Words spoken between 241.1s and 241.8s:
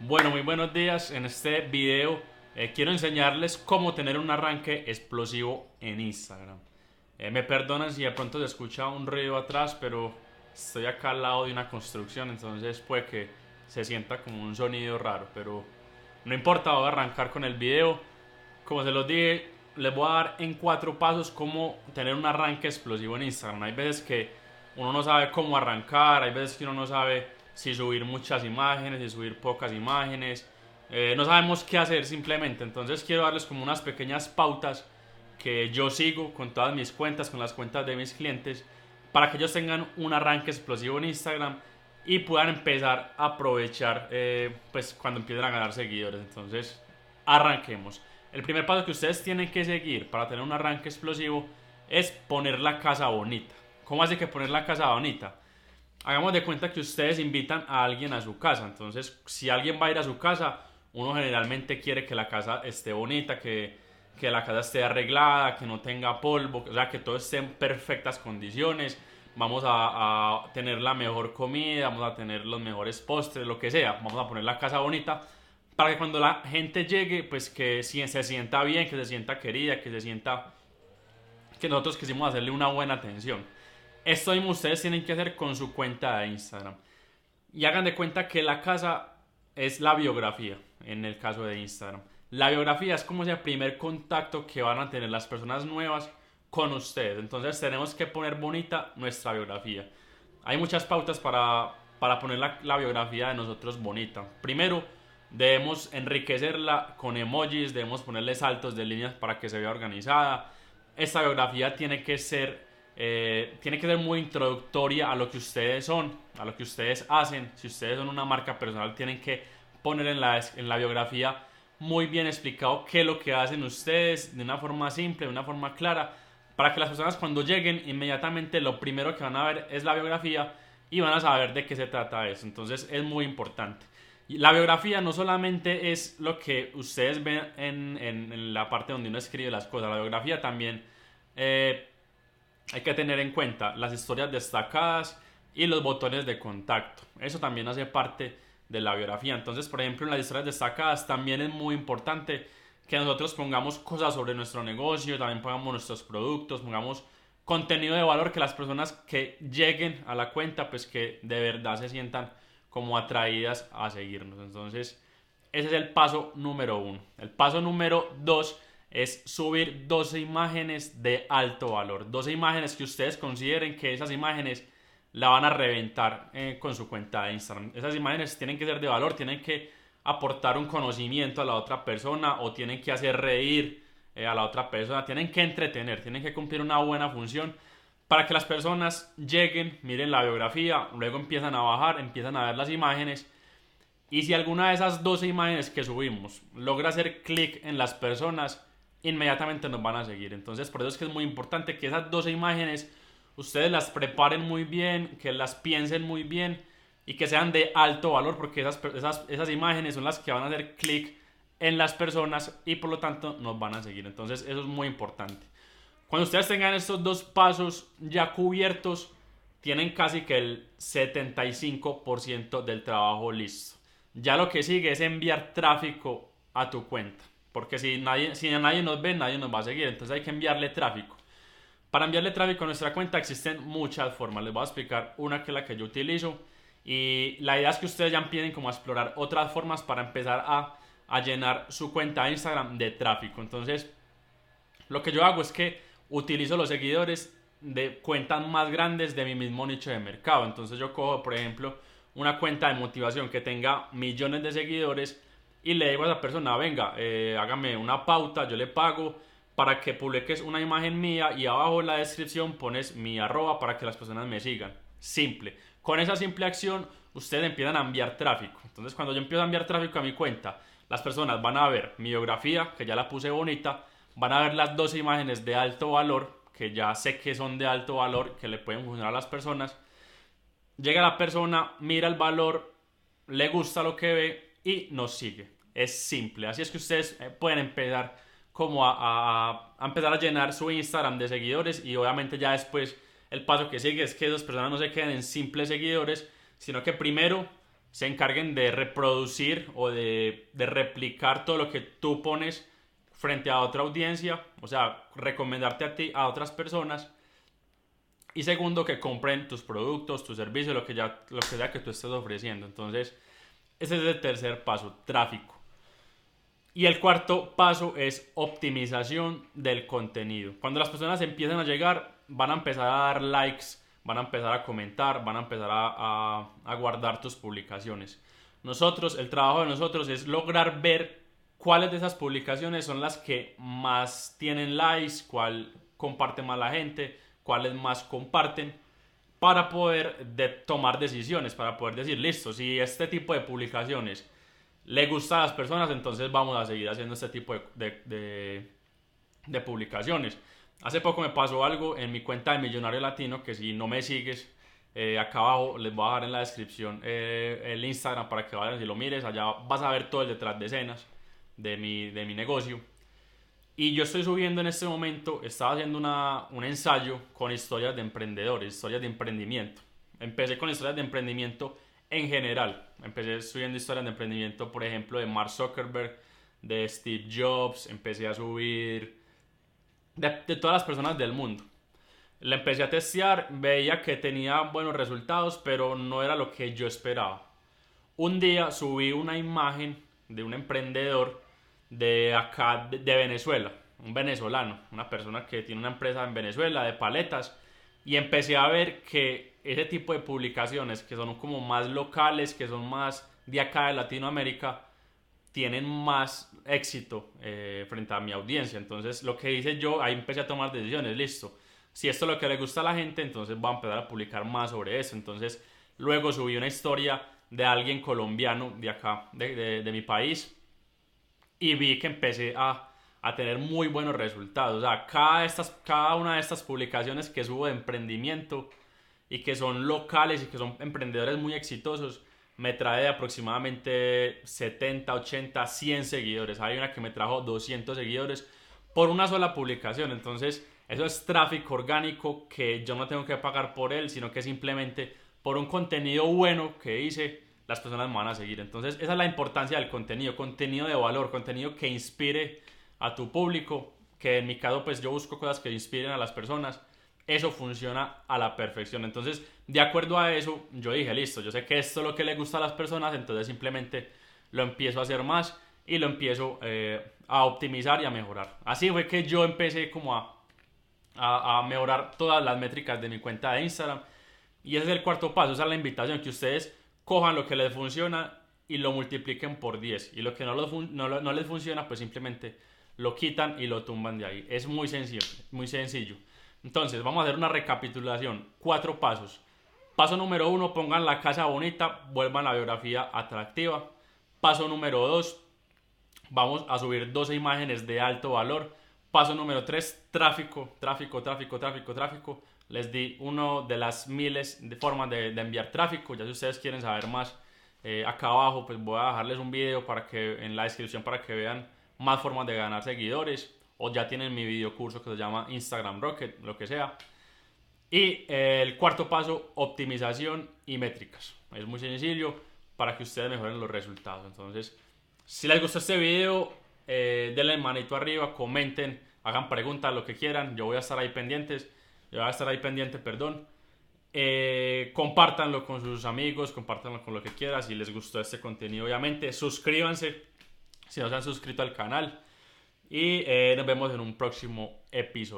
llenar